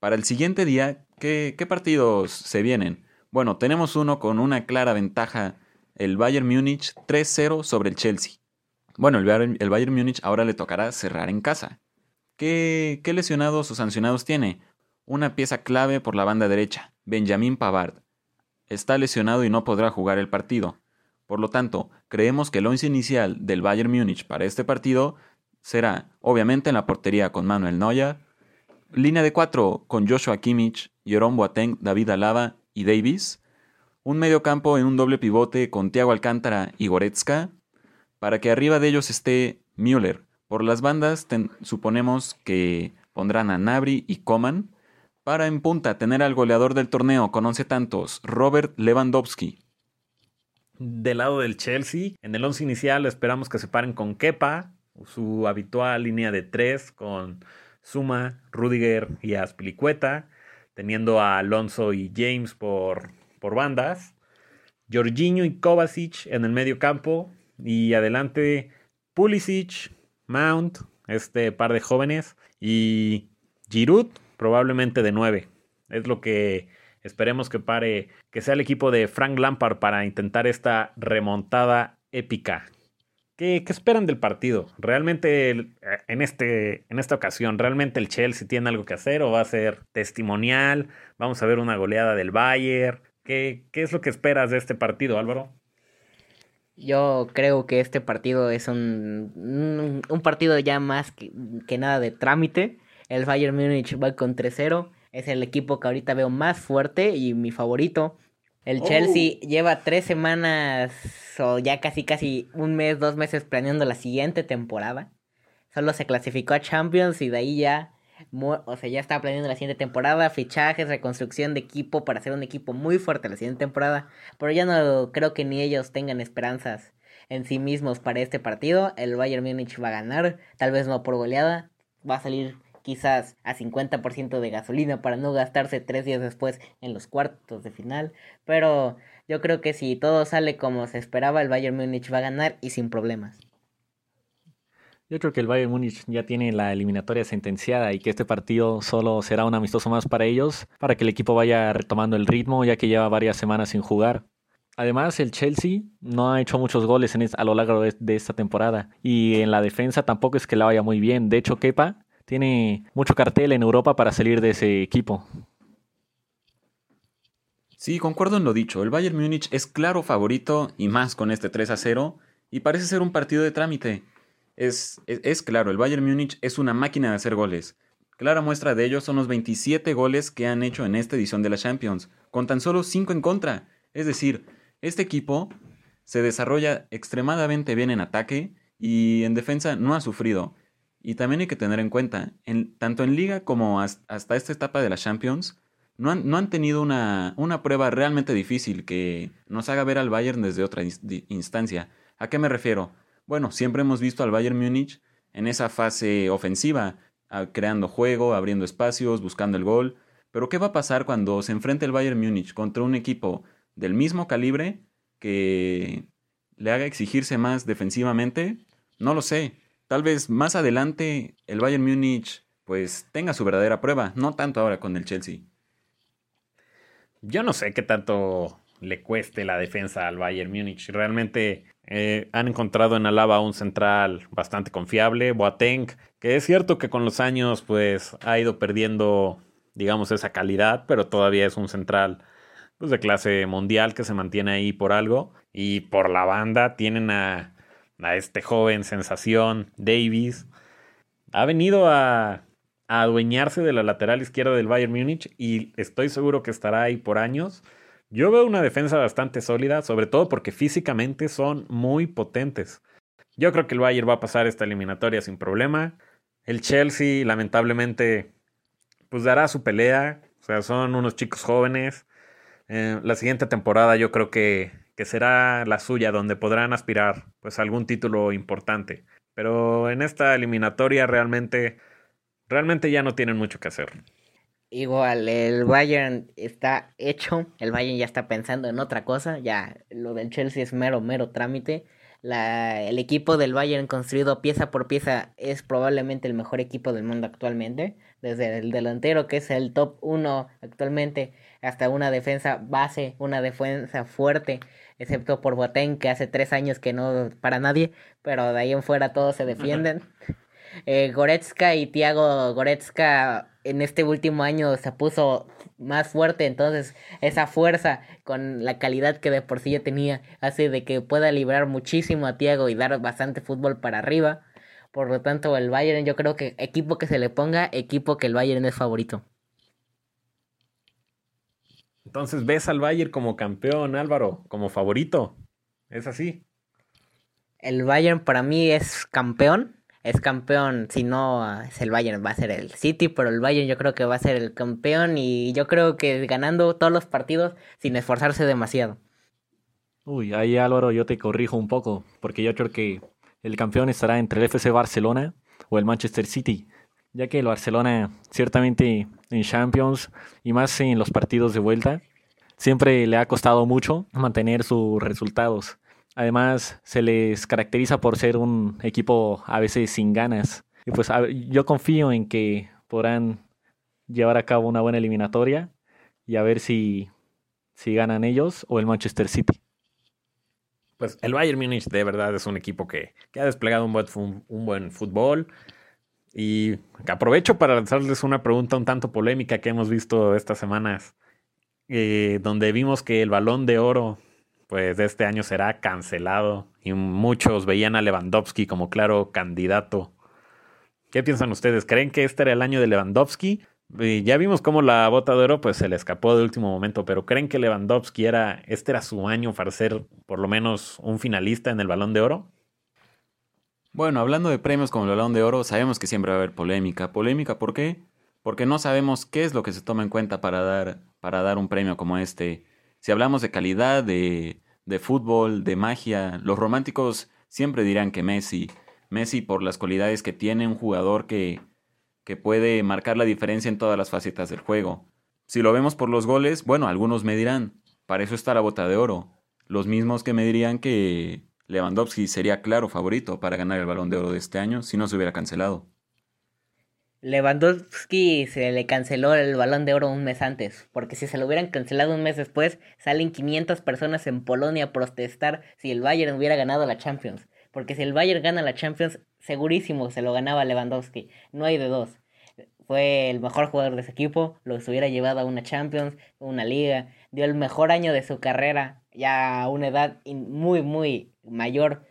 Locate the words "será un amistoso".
149.22-149.90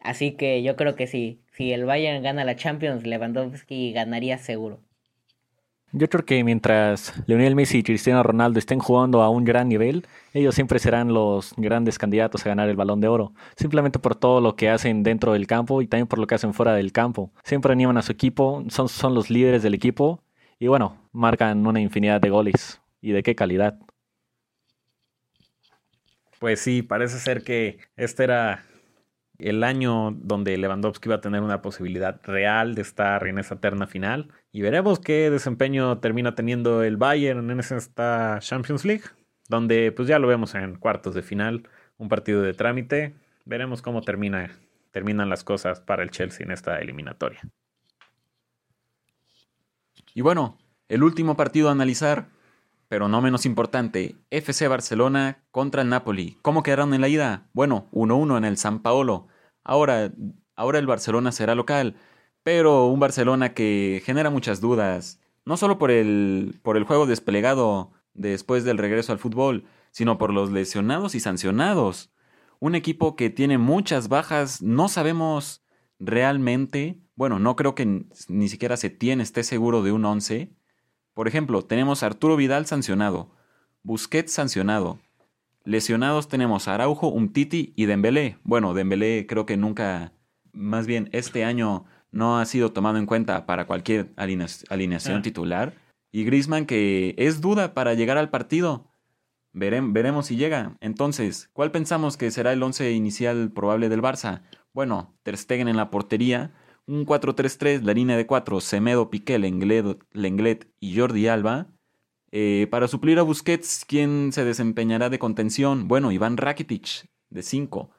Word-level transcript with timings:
Así 0.00 0.32
que 0.32 0.62
yo 0.62 0.76
creo 0.76 0.96
que 0.96 1.06
sí, 1.06 1.42
si 1.52 1.72
el 1.72 1.84
Bayern 1.84 2.22
gana 2.22 2.44
la 2.44 2.56
Champions, 2.56 3.06
Lewandowski 3.06 3.92
ganaría 3.92 4.38
seguro. 4.38 4.80
Yo 5.94 6.08
creo 6.08 6.24
que 6.24 6.42
mientras 6.42 7.12
Lionel 7.26 7.54
Messi 7.54 7.78
y 7.78 7.82
Cristiano 7.82 8.22
Ronaldo 8.22 8.58
estén 8.58 8.78
jugando 8.78 9.20
a 9.20 9.28
un 9.28 9.44
gran 9.44 9.68
nivel, 9.68 10.06
ellos 10.32 10.54
siempre 10.54 10.78
serán 10.78 11.12
los 11.12 11.52
grandes 11.58 11.98
candidatos 11.98 12.46
a 12.46 12.48
ganar 12.48 12.70
el 12.70 12.76
balón 12.76 13.02
de 13.02 13.08
oro, 13.08 13.34
simplemente 13.56 13.98
por 13.98 14.14
todo 14.14 14.40
lo 14.40 14.56
que 14.56 14.70
hacen 14.70 15.02
dentro 15.02 15.34
del 15.34 15.46
campo 15.46 15.82
y 15.82 15.86
también 15.86 16.06
por 16.06 16.18
lo 16.18 16.26
que 16.26 16.34
hacen 16.34 16.54
fuera 16.54 16.72
del 16.72 16.92
campo. 16.92 17.30
Siempre 17.44 17.72
animan 17.72 17.98
a 17.98 18.02
su 18.02 18.10
equipo, 18.10 18.64
son, 18.68 18.88
son 18.88 19.14
los 19.14 19.28
líderes 19.28 19.62
del 19.62 19.74
equipo 19.74 20.22
y 20.58 20.68
bueno, 20.68 20.96
marcan 21.12 21.66
una 21.66 21.80
infinidad 21.80 22.22
de 22.22 22.30
goles. 22.30 22.80
¿Y 23.02 23.12
de 23.12 23.22
qué 23.22 23.34
calidad? 23.34 23.78
Pues 26.42 26.58
sí, 26.58 26.82
parece 26.82 27.20
ser 27.20 27.44
que 27.44 27.78
este 27.94 28.24
era 28.24 28.64
el 29.38 29.62
año 29.62 30.10
donde 30.10 30.56
Lewandowski 30.58 31.08
va 31.08 31.14
a 31.14 31.20
tener 31.20 31.40
una 31.40 31.62
posibilidad 31.62 32.20
real 32.24 32.74
de 32.74 32.82
estar 32.82 33.28
en 33.28 33.38
esa 33.38 33.60
terna 33.60 33.86
final. 33.86 34.32
Y 34.50 34.60
veremos 34.60 34.98
qué 34.98 35.30
desempeño 35.30 36.00
termina 36.00 36.34
teniendo 36.34 36.82
el 36.82 36.96
Bayern 36.96 37.48
en 37.48 37.60
esta 37.60 38.40
Champions 38.40 38.84
League, 38.84 39.04
donde 39.48 39.92
pues 39.92 40.08
ya 40.08 40.18
lo 40.18 40.26
vemos 40.26 40.56
en 40.56 40.74
cuartos 40.74 41.14
de 41.14 41.22
final, 41.22 41.68
un 41.96 42.08
partido 42.08 42.42
de 42.42 42.54
trámite. 42.54 43.14
Veremos 43.44 43.80
cómo 43.80 44.02
termina, 44.02 44.50
terminan 44.90 45.28
las 45.28 45.44
cosas 45.44 45.78
para 45.78 46.02
el 46.02 46.10
Chelsea 46.10 46.44
en 46.44 46.50
esta 46.50 46.80
eliminatoria. 46.80 47.40
Y 50.12 50.22
bueno, 50.22 50.58
el 50.88 51.04
último 51.04 51.36
partido 51.36 51.68
a 51.68 51.72
analizar, 51.72 52.26
pero 52.92 53.08
no 53.08 53.22
menos 53.22 53.46
importante, 53.46 54.16
FC 54.28 54.68
Barcelona 54.68 55.42
contra 55.50 55.80
el 55.80 55.88
Napoli. 55.88 56.36
¿Cómo 56.42 56.62
quedaron 56.62 56.92
en 56.92 57.00
la 57.00 57.08
ida? 57.08 57.48
Bueno, 57.54 57.88
1-1 57.92 58.36
en 58.36 58.44
el 58.44 58.58
San 58.58 58.82
Paolo. 58.82 59.28
Ahora, 59.64 60.12
ahora 60.56 60.78
el 60.78 60.86
Barcelona 60.86 61.32
será 61.32 61.54
local, 61.54 61.96
pero 62.42 62.88
un 62.88 63.00
Barcelona 63.00 63.54
que 63.54 64.02
genera 64.04 64.28
muchas 64.28 64.60
dudas, 64.60 65.22
no 65.46 65.56
solo 65.56 65.78
por 65.78 65.90
el, 65.90 66.60
por 66.62 66.76
el 66.76 66.84
juego 66.84 67.06
desplegado 67.06 67.92
después 68.12 68.62
del 68.64 68.76
regreso 68.76 69.12
al 69.12 69.18
fútbol, 69.18 69.64
sino 69.90 70.18
por 70.18 70.30
los 70.30 70.50
lesionados 70.50 71.14
y 71.14 71.20
sancionados. 71.20 72.12
Un 72.60 72.74
equipo 72.74 73.16
que 73.16 73.30
tiene 73.30 73.56
muchas 73.56 74.08
bajas, 74.08 74.60
no 74.60 74.88
sabemos 74.88 75.64
realmente, 75.98 77.00
bueno, 77.14 77.38
no 77.38 77.56
creo 77.56 77.74
que 77.74 78.04
ni 78.28 78.48
siquiera 78.50 78.76
se 78.76 78.90
tiene, 78.90 79.22
esté 79.22 79.44
seguro 79.44 79.82
de 79.82 79.92
un 79.92 80.04
11. 80.04 80.52
Por 81.14 81.28
ejemplo, 81.28 81.62
tenemos 81.62 82.02
a 82.02 82.06
Arturo 82.06 82.36
Vidal 82.36 82.66
sancionado, 82.66 83.30
Busquets 83.82 84.32
sancionado, 84.32 84.98
Lesionados 85.64 86.28
tenemos 86.28 86.66
a 86.66 86.74
Araujo, 86.74 87.08
Umtiti 87.08 87.72
y 87.76 87.86
Dembélé. 87.86 88.38
Bueno, 88.42 88.74
Dembélé 88.74 89.26
creo 89.28 89.46
que 89.46 89.56
nunca, 89.56 90.12
más 90.52 90.86
bien 90.86 91.08
este 91.12 91.44
año 91.44 91.84
no 92.10 92.38
ha 92.38 92.44
sido 92.46 92.72
tomado 92.72 92.98
en 92.98 93.06
cuenta 93.06 93.46
para 93.46 93.66
cualquier 93.66 94.12
alineación 94.16 95.18
ah. 95.18 95.22
titular. 95.22 95.74
Y 96.10 96.24
Griezmann 96.24 96.66
que 96.66 97.14
es 97.16 97.40
duda 97.40 97.74
para 97.74 97.94
llegar 97.94 98.18
al 98.18 98.30
partido. 98.30 98.90
veremos 99.52 100.26
si 100.26 100.36
llega. 100.36 100.76
Entonces, 100.80 101.48
¿cuál 101.52 101.70
pensamos 101.70 102.16
que 102.16 102.30
será 102.30 102.52
el 102.52 102.62
once 102.62 102.90
inicial 102.90 103.52
probable 103.52 103.88
del 103.88 104.02
Barça? 104.02 104.42
Bueno, 104.72 105.14
Ter 105.22 105.36
Stegen 105.36 105.68
en 105.68 105.76
la 105.76 105.90
portería, 105.90 106.52
un 106.86 107.06
4-3-3, 107.06 107.82
la 107.82 107.94
línea 107.94 108.16
de 108.16 108.26
4, 108.26 108.60
Semedo, 108.60 109.10
Piqué, 109.10 109.38
Lenglet 109.38 110.68
y 110.80 110.96
Jordi 110.96 111.28
Alba. 111.28 111.68
Eh, 112.30 112.66
para 112.70 112.88
suplir 112.88 113.18
a 113.18 113.22
Busquets, 113.22 113.84
¿quién 113.86 114.32
se 114.32 114.44
desempeñará 114.44 115.10
de 115.10 115.18
contención? 115.18 115.86
Bueno, 115.86 116.12
Iván 116.12 116.36
Rakitic, 116.36 117.08
de 117.30 117.42
5. 117.42 117.90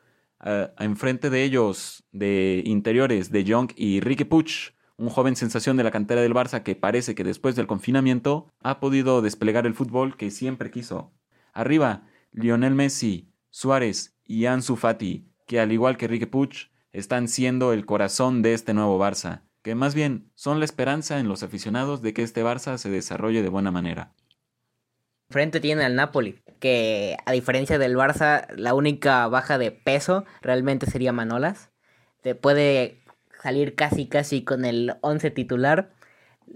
enfrente 0.79 1.29
de 1.29 1.43
ellos, 1.43 2.03
de 2.11 2.61
interiores, 2.65 3.31
de 3.31 3.45
Jong 3.47 3.71
y 3.75 4.01
Ricky 4.01 4.25
Puch. 4.25 4.73
un 4.97 5.09
joven 5.09 5.35
sensación 5.35 5.75
de 5.77 5.83
la 5.83 5.91
cantera 5.91 6.21
del 6.21 6.33
Barça 6.33 6.63
que 6.63 6.75
parece 6.75 7.15
que 7.15 7.23
después 7.23 7.55
del 7.55 7.67
confinamiento 7.67 8.51
ha 8.61 8.79
podido 8.79 9.21
desplegar 9.21 9.65
el 9.65 9.73
fútbol 9.73 10.17
que 10.17 10.31
siempre 10.31 10.69
quiso. 10.69 11.13
Arriba, 11.53 12.07
Lionel 12.31 12.75
Messi, 12.75 13.31
Suárez 13.49 14.17
y 14.25 14.45
Ansu 14.45 14.75
Fati, 14.75 15.27
que 15.47 15.59
al 15.59 15.71
igual 15.71 15.97
que 15.97 16.07
Rique 16.07 16.27
Puig, 16.27 16.71
están 16.93 17.27
siendo 17.27 17.73
el 17.73 17.85
corazón 17.85 18.41
de 18.41 18.53
este 18.53 18.73
nuevo 18.73 18.99
Barça, 18.99 19.41
que 19.63 19.75
más 19.75 19.95
bien 19.95 20.31
son 20.35 20.59
la 20.59 20.65
esperanza 20.65 21.19
en 21.19 21.27
los 21.27 21.43
aficionados 21.43 22.01
de 22.01 22.13
que 22.13 22.23
este 22.23 22.43
Barça 22.43 22.77
se 22.77 22.89
desarrolle 22.89 23.41
de 23.41 23.49
buena 23.49 23.71
manera. 23.71 24.13
Frente 25.29 25.59
tiene 25.59 25.83
al 25.83 25.95
Napoli, 25.95 26.39
que 26.59 27.17
a 27.25 27.31
diferencia 27.31 27.79
del 27.79 27.97
Barça, 27.97 28.47
la 28.55 28.75
única 28.75 29.27
baja 29.27 29.57
de 29.57 29.71
peso 29.71 30.25
realmente 30.41 30.85
sería 30.85 31.11
Manolas. 31.11 31.71
Te 32.21 32.35
puede 32.35 33.01
salir 33.41 33.73
casi 33.73 34.05
casi 34.05 34.43
con 34.43 34.63
el 34.63 34.95
11 35.01 35.31
titular 35.31 35.91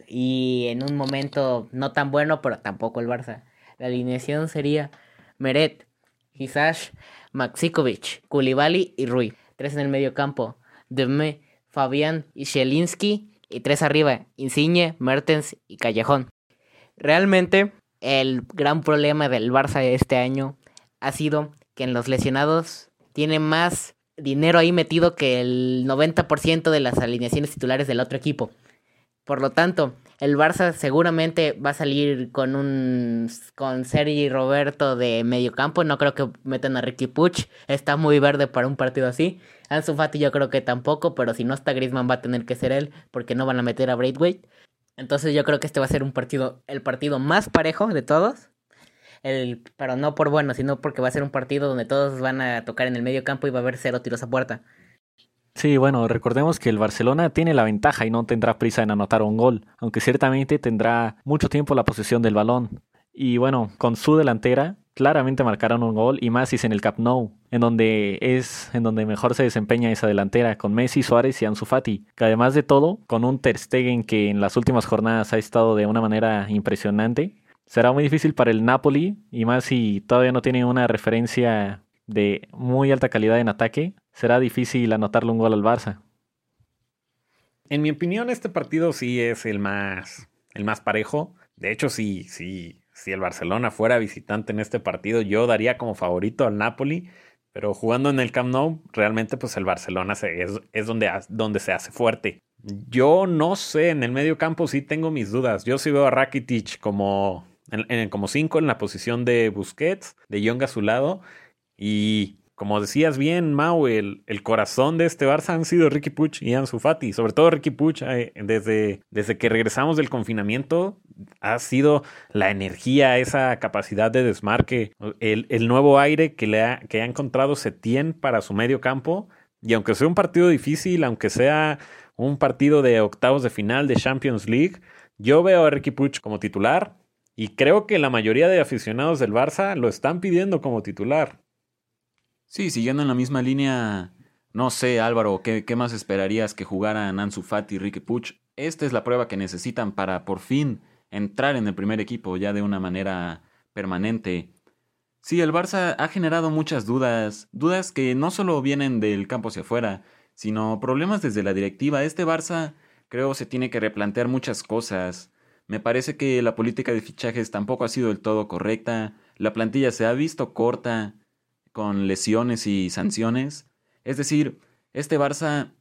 y 0.07 0.67
en 0.69 0.83
un 0.83 0.95
momento 0.95 1.67
no 1.71 1.91
tan 1.91 2.11
bueno, 2.11 2.41
pero 2.41 2.59
tampoco 2.59 2.99
el 2.99 3.07
Barça. 3.07 3.43
La 3.79 3.87
alineación 3.87 4.47
sería 4.47 4.91
Meret, 5.39 5.87
Hisash, 6.33 6.91
Maxikovic, 7.31 8.27
Koulibaly 8.27 8.93
y 8.95 9.07
Rui. 9.07 9.33
Tres 9.57 9.73
en 9.73 9.79
el 9.79 9.89
medio 9.89 10.13
campo, 10.13 10.55
Deme, 10.87 11.41
Fabián 11.67 12.25
y 12.33 12.45
Shelinski. 12.45 13.33
Y 13.49 13.61
tres 13.61 13.81
arriba, 13.81 14.25
Insigne, 14.35 14.95
Mertens 14.99 15.55
y 15.67 15.77
Callejón. 15.77 16.29
Realmente, 16.97 17.71
el 18.01 18.41
gran 18.53 18.81
problema 18.81 19.29
del 19.29 19.51
Barça 19.51 19.81
este 19.83 20.17
año 20.17 20.57
ha 20.99 21.11
sido 21.11 21.51
que 21.75 21.83
en 21.83 21.93
los 21.93 22.07
lesionados 22.07 22.89
tiene 23.13 23.39
más 23.39 23.95
dinero 24.17 24.59
ahí 24.59 24.71
metido 24.71 25.15
que 25.15 25.39
el 25.39 25.85
90% 25.85 26.71
de 26.71 26.79
las 26.79 26.97
alineaciones 26.97 27.51
titulares 27.51 27.87
del 27.87 27.99
otro 27.99 28.17
equipo. 28.17 28.51
Por 29.27 29.41
lo 29.41 29.51
tanto, 29.51 29.93
el 30.21 30.37
Barça 30.37 30.71
seguramente 30.71 31.51
va 31.53 31.71
a 31.71 31.73
salir 31.73 32.31
con 32.31 32.55
un 32.55 33.29
con 33.55 33.83
Sergi 33.85 34.29
Roberto 34.29 34.95
de 34.95 35.23
medio 35.25 35.51
campo. 35.51 35.83
No 35.83 35.97
creo 35.97 36.15
que 36.15 36.29
metan 36.43 36.77
a 36.77 36.81
Ricky 36.81 37.07
Puch. 37.07 37.47
Está 37.67 37.97
muy 37.97 38.19
verde 38.19 38.47
para 38.47 38.67
un 38.67 38.77
partido 38.77 39.07
así. 39.07 39.41
Ansu 39.69 39.95
Fati 39.95 40.17
yo 40.17 40.31
creo 40.31 40.49
que 40.49 40.61
tampoco, 40.61 41.13
pero 41.13 41.33
si 41.33 41.43
no 41.43 41.53
está 41.53 41.73
Griezmann 41.73 42.09
va 42.09 42.15
a 42.15 42.21
tener 42.21 42.45
que 42.45 42.55
ser 42.55 42.71
él 42.71 42.93
porque 43.11 43.35
no 43.35 43.45
van 43.45 43.59
a 43.59 43.63
meter 43.63 43.89
a 43.89 43.95
Braithwaite. 43.95 44.47
Entonces 44.95 45.35
yo 45.35 45.43
creo 45.43 45.59
que 45.59 45.67
este 45.67 45.79
va 45.81 45.85
a 45.87 45.89
ser 45.89 46.03
un 46.03 46.13
partido 46.13 46.63
el 46.67 46.81
partido 46.81 47.19
más 47.19 47.49
parejo 47.49 47.87
de 47.87 48.01
todos 48.01 48.49
el, 49.23 49.63
pero 49.77 49.95
no 49.95 50.15
por 50.15 50.29
bueno, 50.29 50.53
sino 50.53 50.81
porque 50.81 51.01
va 51.01 51.09
a 51.09 51.11
ser 51.11 51.23
un 51.23 51.31
partido 51.31 51.67
donde 51.67 51.85
todos 51.85 52.19
van 52.21 52.41
a 52.41 52.65
tocar 52.65 52.87
en 52.87 52.95
el 52.95 53.03
medio 53.03 53.23
campo 53.23 53.47
y 53.47 53.49
va 53.51 53.59
a 53.59 53.61
haber 53.61 53.77
cero 53.77 54.01
tiros 54.01 54.23
a 54.23 54.29
puerta. 54.29 54.63
Sí, 55.57 55.75
bueno, 55.77 56.07
recordemos 56.07 56.59
que 56.59 56.69
el 56.69 56.77
Barcelona 56.77 57.31
tiene 57.31 57.55
la 57.55 57.63
ventaja 57.63 58.05
y 58.05 58.11
no 58.11 58.25
tendrá 58.25 58.59
prisa 58.59 58.83
en 58.83 58.91
anotar 58.91 59.23
un 59.23 59.37
gol, 59.37 59.65
aunque 59.79 60.01
ciertamente 60.01 60.59
tendrá 60.59 61.15
mucho 61.25 61.49
tiempo 61.49 61.73
la 61.73 61.83
posesión 61.83 62.21
del 62.21 62.35
balón. 62.35 62.83
Y 63.11 63.37
bueno, 63.37 63.71
con 63.79 63.95
su 63.95 64.17
delantera 64.17 64.75
claramente 64.93 65.43
marcaron 65.43 65.81
un 65.81 65.95
gol 65.95 66.19
y 66.21 66.29
más 66.29 66.53
en 66.63 66.71
el 66.71 66.81
Camp 66.81 66.99
Nou, 66.99 67.31
en 67.49 67.61
donde 67.61 68.19
es 68.21 68.69
en 68.75 68.83
donde 68.83 69.07
mejor 69.07 69.33
se 69.33 69.41
desempeña 69.41 69.91
esa 69.91 70.05
delantera 70.05 70.59
con 70.59 70.75
Messi, 70.75 71.01
Suárez 71.01 71.41
y 71.41 71.45
Ansu 71.45 71.65
Fati, 71.65 72.05
que 72.15 72.25
además 72.25 72.53
de 72.53 72.61
todo, 72.61 72.99
con 73.07 73.25
un 73.25 73.39
Ter 73.39 73.57
Stegen 73.57 74.03
que 74.03 74.29
en 74.29 74.39
las 74.39 74.57
últimas 74.57 74.85
jornadas 74.85 75.33
ha 75.33 75.39
estado 75.39 75.75
de 75.75 75.87
una 75.87 76.01
manera 76.01 76.45
impresionante, 76.49 77.35
será 77.65 77.91
muy 77.91 78.03
difícil 78.03 78.35
para 78.35 78.51
el 78.51 78.63
Napoli, 78.63 79.17
y 79.31 79.45
más 79.45 79.63
si 79.63 80.01
todavía 80.01 80.31
no 80.31 80.43
tiene 80.43 80.65
una 80.65 80.85
referencia 80.85 81.81
de 82.05 82.47
muy 82.53 82.91
alta 82.91 83.09
calidad 83.09 83.39
en 83.39 83.49
ataque, 83.49 83.95
será 84.17 84.39
difícil 84.39 84.91
anotarle 84.93 85.31
un 85.31 85.37
gol 85.37 85.53
al 85.53 85.61
Barça. 85.61 86.01
En 87.69 87.83
mi 87.83 87.91
opinión, 87.91 88.31
este 88.31 88.49
partido 88.49 88.91
sí 88.91 89.21
es 89.21 89.45
el 89.45 89.59
más, 89.59 90.27
el 90.55 90.63
más 90.63 90.81
parejo. 90.81 91.35
De 91.55 91.71
hecho, 91.71 91.89
sí, 91.89 92.23
sí, 92.23 92.81
si 92.93 93.11
el 93.11 93.19
Barcelona 93.19 93.69
fuera 93.69 93.99
visitante 93.99 94.53
en 94.53 94.59
este 94.59 94.79
partido, 94.79 95.21
yo 95.21 95.45
daría 95.45 95.77
como 95.77 95.93
favorito 95.93 96.47
al 96.47 96.57
Napoli. 96.57 97.09
Pero 97.53 97.73
jugando 97.73 98.09
en 98.09 98.19
el 98.19 98.31
Camp 98.31 98.49
Nou, 98.49 98.81
realmente 98.91 99.37
pues 99.37 99.55
el 99.57 99.65
Barcelona 99.65 100.13
es, 100.13 100.59
es 100.71 100.85
donde, 100.87 101.11
donde 101.29 101.59
se 101.59 101.73
hace 101.73 101.91
fuerte. 101.91 102.39
Yo 102.87 103.27
no 103.27 103.55
sé, 103.55 103.89
en 103.89 104.03
el 104.03 104.11
medio 104.11 104.37
campo 104.37 104.67
sí 104.67 104.81
tengo 104.81 105.11
mis 105.11 105.31
dudas. 105.31 105.63
Yo 105.63 105.77
sí 105.77 105.91
veo 105.91 106.05
a 106.05 106.11
Rakitic 106.11 106.79
como 106.79 107.47
en, 107.69 108.09
como 108.09 108.27
cinco 108.27 108.59
en 108.59 108.67
la 108.67 108.77
posición 108.77 109.25
de 109.25 109.49
Busquets, 109.49 110.15
de 110.27 110.41
Young 110.41 110.63
a 110.63 110.67
su 110.67 110.81
lado. 110.81 111.21
Y 111.77 112.39
como 112.57 112.81
decías 112.81 113.19
bien, 113.19 113.53
Mau, 113.53 113.85
el, 113.85 114.23
corazón 114.41 114.97
de 114.97 115.05
este 115.05 115.27
Barça 115.27 115.53
han 115.53 115.63
sido 115.63 115.91
Ricky 115.91 116.09
Puch 116.09 116.41
y 116.41 116.55
Ansu 116.55 116.79
Fati. 116.79 117.13
Sobre 117.13 117.31
todo 117.31 117.51
Ricky 117.51 117.69
Puch, 117.69 118.01
eh, 118.01 118.33
desde, 118.33 119.01
desde 119.11 119.37
que 119.37 119.47
regresamos 119.47 119.95
del 119.95 120.09
confinamiento, 120.09 120.99
ha 121.39 121.59
sido 121.59 122.03
la 122.31 122.49
energía, 122.49 123.19
esa 123.19 123.59
capacidad 123.59 124.09
de 124.09 124.23
desmarque, 124.23 124.93
el, 125.19 125.45
el 125.49 125.67
nuevo 125.67 125.99
aire 125.99 126.33
que, 126.33 126.47
le 126.47 126.63
ha, 126.63 126.79
que 126.89 127.03
ha 127.03 127.05
encontrado 127.05 127.55
Setién 127.55 128.13
para 128.13 128.41
su 128.41 128.55
medio 128.55 128.81
campo. 128.81 129.29
Y 129.61 129.75
aunque 129.75 129.93
sea 129.93 130.07
un 130.07 130.15
partido 130.15 130.49
difícil, 130.49 131.03
aunque 131.03 131.29
sea 131.29 131.77
un 132.15 132.39
partido 132.39 132.81
de 132.81 133.01
octavos 133.01 133.43
de 133.43 133.51
final 133.51 133.85
de 133.87 133.97
Champions 133.97 134.49
League, 134.49 134.81
yo 135.19 135.43
veo 135.43 135.63
a 135.63 135.69
Ricky 135.69 135.91
Puch 135.91 136.21
como 136.21 136.39
titular 136.39 136.95
y 137.35 137.49
creo 137.49 137.85
que 137.85 137.99
la 137.99 138.09
mayoría 138.09 138.47
de 138.47 138.59
aficionados 138.59 139.19
del 139.19 139.31
Barça 139.31 139.75
lo 139.75 139.89
están 139.89 140.21
pidiendo 140.21 140.59
como 140.59 140.81
titular. 140.81 141.39
Sí, 142.49 142.71
siguiendo 142.71 143.01
en 143.01 143.09
la 143.09 143.13
misma 143.13 143.41
línea, 143.41 144.13
no 144.53 144.69
sé, 144.69 145.01
Álvaro, 145.01 145.41
¿qué, 145.43 145.75
más 145.75 145.91
esperarías 145.91 146.53
que 146.53 146.63
jugaran 146.63 147.19
Ansu 147.19 147.41
Fati 147.43 147.75
y 147.75 147.77
Ricky 147.77 147.99
Puch? 147.99 148.35
Esta 148.55 148.85
es 148.85 148.93
la 148.93 149.03
prueba 149.03 149.27
que 149.27 149.35
necesitan 149.35 149.91
para 149.91 150.23
por 150.23 150.39
fin 150.39 150.81
entrar 151.11 151.57
en 151.57 151.67
el 151.67 151.75
primer 151.75 151.99
equipo 151.99 152.37
ya 152.37 152.53
de 152.53 152.61
una 152.61 152.79
manera 152.79 153.43
permanente. 153.73 154.53
Sí, 155.21 155.41
el 155.41 155.51
Barça 155.51 155.95
ha 155.99 156.07
generado 156.07 156.49
muchas 156.49 156.85
dudas, 156.85 157.49
dudas 157.51 157.91
que 157.91 158.15
no 158.15 158.31
solo 158.31 158.61
vienen 158.61 159.01
del 159.01 159.27
campo 159.27 159.49
hacia 159.49 159.63
afuera, 159.63 160.03
sino 160.33 160.79
problemas 160.79 161.21
desde 161.21 161.43
la 161.43 161.53
directiva. 161.53 162.05
Este 162.05 162.25
Barça 162.25 162.75
creo 163.09 163.33
se 163.33 163.45
tiene 163.45 163.69
que 163.69 163.81
replantear 163.81 164.29
muchas 164.29 164.63
cosas. 164.63 165.33
Me 165.67 165.81
parece 165.81 166.15
que 166.15 166.41
la 166.41 166.55
política 166.55 166.93
de 166.93 167.01
fichajes 167.01 167.51
tampoco 167.51 167.83
ha 167.83 167.89
sido 167.89 168.07
del 168.07 168.21
todo 168.21 168.47
correcta. 168.47 169.17
La 169.35 169.51
plantilla 169.51 169.91
se 169.91 170.05
ha 170.05 170.13
visto 170.13 170.53
corta, 170.53 171.15
con 171.77 172.07
lesiones 172.07 172.65
y 172.65 172.89
sanciones. 172.89 173.69
Es 174.03 174.17
decir, 174.17 174.59
este 174.93 175.19
Barça, 175.19 175.75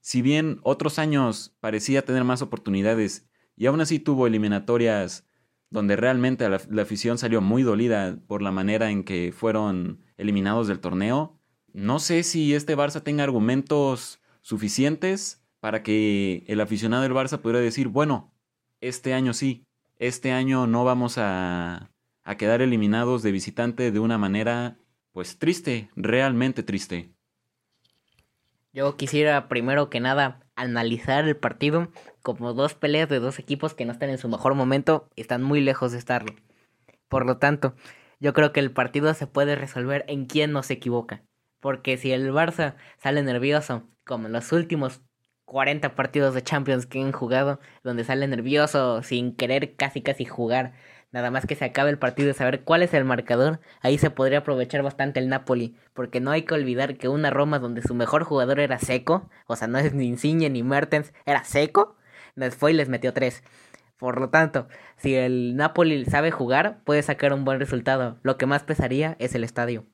si 0.00 0.20
bien 0.20 0.60
otros 0.62 0.98
años 0.98 1.56
parecía 1.60 2.04
tener 2.04 2.24
más 2.24 2.42
oportunidades 2.42 3.26
y 3.56 3.64
aún 3.64 3.80
así 3.80 3.98
tuvo 3.98 4.26
eliminatorias 4.26 5.26
donde 5.70 5.96
realmente 5.96 6.46
la, 6.46 6.82
afición 6.82 7.16
salió 7.16 7.40
muy 7.40 7.62
dolida 7.62 8.18
por 8.26 8.42
la 8.42 8.50
manera 8.50 8.90
en 8.90 9.02
que 9.02 9.32
fueron 9.34 10.04
eliminados 10.18 10.68
del 10.68 10.80
torneo, 10.80 11.40
no 11.72 12.00
sé 12.00 12.22
si 12.22 12.52
este 12.52 12.76
Barça 12.76 13.02
tenga 13.02 13.24
argumentos 13.24 14.20
suficientes 14.42 15.42
para 15.58 15.82
que 15.82 16.44
el 16.48 16.60
aficionado 16.60 17.02
del 17.02 17.14
Barça 17.14 17.40
pudiera 17.40 17.60
decir, 17.60 17.88
bueno, 17.88 18.34
este 18.82 19.14
año 19.14 19.32
sí, 19.32 19.64
este 19.96 20.32
año 20.32 20.66
no 20.66 20.84
vamos 20.84 21.16
a, 21.16 21.94
a 22.24 22.36
quedar 22.36 22.60
eliminados 22.60 23.22
de 23.22 23.32
visitante 23.32 23.90
de 23.90 24.00
una 24.00 24.18
manera, 24.18 24.76
pues 25.14 25.38
triste, 25.38 25.88
realmente 25.94 26.64
triste. 26.64 27.08
Yo 28.72 28.96
quisiera 28.96 29.48
primero 29.48 29.88
que 29.88 30.00
nada 30.00 30.40
analizar 30.56 31.24
el 31.24 31.36
partido 31.36 31.92
como 32.20 32.52
dos 32.52 32.74
peleas 32.74 33.08
de 33.08 33.20
dos 33.20 33.38
equipos 33.38 33.74
que 33.74 33.84
no 33.84 33.92
están 33.92 34.10
en 34.10 34.18
su 34.18 34.28
mejor 34.28 34.54
momento 34.54 35.08
están 35.14 35.44
muy 35.44 35.60
lejos 35.60 35.92
de 35.92 35.98
estarlo. 35.98 36.34
Por 37.08 37.26
lo 37.26 37.38
tanto, 37.38 37.76
yo 38.18 38.32
creo 38.32 38.52
que 38.52 38.58
el 38.58 38.72
partido 38.72 39.14
se 39.14 39.28
puede 39.28 39.54
resolver 39.54 40.04
en 40.08 40.26
quién 40.26 40.50
no 40.50 40.64
se 40.64 40.74
equivoca. 40.74 41.22
Porque 41.60 41.96
si 41.96 42.10
el 42.10 42.32
Barça 42.32 42.74
sale 42.98 43.22
nervioso, 43.22 43.88
como 44.04 44.26
en 44.26 44.32
los 44.32 44.50
últimos 44.50 45.00
40 45.44 45.94
partidos 45.94 46.34
de 46.34 46.42
Champions 46.42 46.86
que 46.86 47.00
han 47.00 47.12
jugado, 47.12 47.60
donde 47.84 48.02
sale 48.02 48.26
nervioso, 48.26 49.04
sin 49.04 49.36
querer 49.36 49.76
casi 49.76 50.02
casi 50.02 50.24
jugar, 50.24 50.74
nada 51.14 51.30
más 51.30 51.46
que 51.46 51.54
se 51.54 51.64
acabe 51.64 51.90
el 51.90 51.98
partido 51.98 52.30
y 52.30 52.34
saber 52.34 52.64
cuál 52.64 52.82
es 52.82 52.92
el 52.92 53.04
marcador, 53.04 53.60
ahí 53.80 53.98
se 53.98 54.10
podría 54.10 54.38
aprovechar 54.38 54.82
bastante 54.82 55.20
el 55.20 55.28
Napoli, 55.28 55.76
porque 55.92 56.20
no 56.20 56.32
hay 56.32 56.42
que 56.42 56.54
olvidar 56.54 56.96
que 56.96 57.08
una 57.08 57.30
Roma 57.30 57.60
donde 57.60 57.82
su 57.82 57.94
mejor 57.94 58.24
jugador 58.24 58.58
era 58.58 58.80
Seco, 58.80 59.30
o 59.46 59.54
sea, 59.54 59.68
no 59.68 59.78
es 59.78 59.94
ni 59.94 60.06
Insigne 60.06 60.50
ni 60.50 60.64
Mertens, 60.64 61.14
era 61.24 61.44
Seco, 61.44 61.96
les 62.34 62.56
fue 62.56 62.72
y 62.72 62.74
les 62.74 62.88
metió 62.88 63.12
tres. 63.12 63.44
Por 63.96 64.20
lo 64.20 64.30
tanto, 64.30 64.66
si 64.96 65.14
el 65.14 65.54
Napoli 65.54 66.04
sabe 66.04 66.32
jugar, 66.32 66.82
puede 66.82 67.02
sacar 67.04 67.32
un 67.32 67.44
buen 67.44 67.60
resultado. 67.60 68.18
Lo 68.24 68.36
que 68.36 68.46
más 68.46 68.64
pesaría 68.64 69.14
es 69.20 69.36
el 69.36 69.44
estadio. 69.44 69.86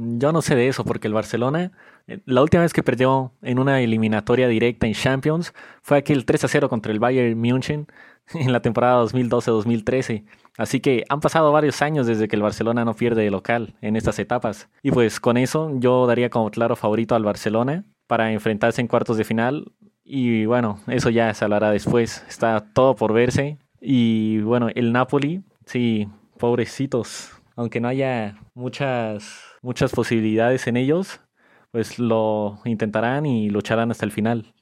Yo 0.00 0.30
no 0.30 0.42
sé 0.42 0.54
de 0.54 0.68
eso, 0.68 0.84
porque 0.84 1.08
el 1.08 1.14
Barcelona, 1.14 1.72
eh, 2.06 2.20
la 2.24 2.42
última 2.42 2.62
vez 2.62 2.72
que 2.72 2.84
perdió 2.84 3.32
en 3.42 3.58
una 3.58 3.80
eliminatoria 3.80 4.46
directa 4.46 4.86
en 4.86 4.94
Champions 4.94 5.52
fue 5.82 5.98
aquel 5.98 6.24
3 6.24 6.44
a 6.44 6.48
0 6.48 6.68
contra 6.68 6.92
el 6.92 7.00
Bayern 7.00 7.36
München 7.36 7.88
en 8.34 8.52
la 8.52 8.62
temporada 8.62 9.02
2012-2013. 9.04 10.24
Así 10.56 10.78
que 10.78 11.04
han 11.08 11.18
pasado 11.18 11.50
varios 11.50 11.82
años 11.82 12.06
desde 12.06 12.28
que 12.28 12.36
el 12.36 12.42
Barcelona 12.42 12.84
no 12.84 12.94
pierde 12.94 13.24
de 13.24 13.30
local 13.32 13.74
en 13.80 13.96
estas 13.96 14.20
etapas. 14.20 14.68
Y 14.84 14.92
pues 14.92 15.18
con 15.18 15.36
eso 15.36 15.72
yo 15.74 16.06
daría 16.06 16.30
como 16.30 16.50
claro 16.52 16.76
favorito 16.76 17.16
al 17.16 17.24
Barcelona 17.24 17.84
para 18.06 18.32
enfrentarse 18.32 18.80
en 18.80 18.86
cuartos 18.86 19.16
de 19.16 19.24
final 19.24 19.72
Y 20.04 20.46
bueno, 20.46 20.80
eso 20.86 21.10
ya 21.10 21.34
se 21.34 21.44
hablará 21.44 21.70
después. 21.70 22.24
Está 22.28 22.60
todo 22.72 22.94
por 22.94 23.12
verse. 23.12 23.58
Y 23.80 24.38
bueno, 24.42 24.68
el 24.74 24.92
Napoli, 24.92 25.42
sí, 25.66 26.08
pobrecitos. 26.38 27.32
Aunque 27.56 27.80
no 27.80 27.88
haya 27.88 28.36
muchas, 28.54 29.47
muchas 29.62 29.92
posibilidades 29.92 30.66
en 30.66 30.76
ellos, 30.76 31.20
pues 31.70 31.98
lo 31.98 32.60
intentarán 32.64 33.26
y 33.26 33.50
lucharán 33.50 33.90
hasta 33.90 34.04
el 34.04 34.12
final. 34.12 34.54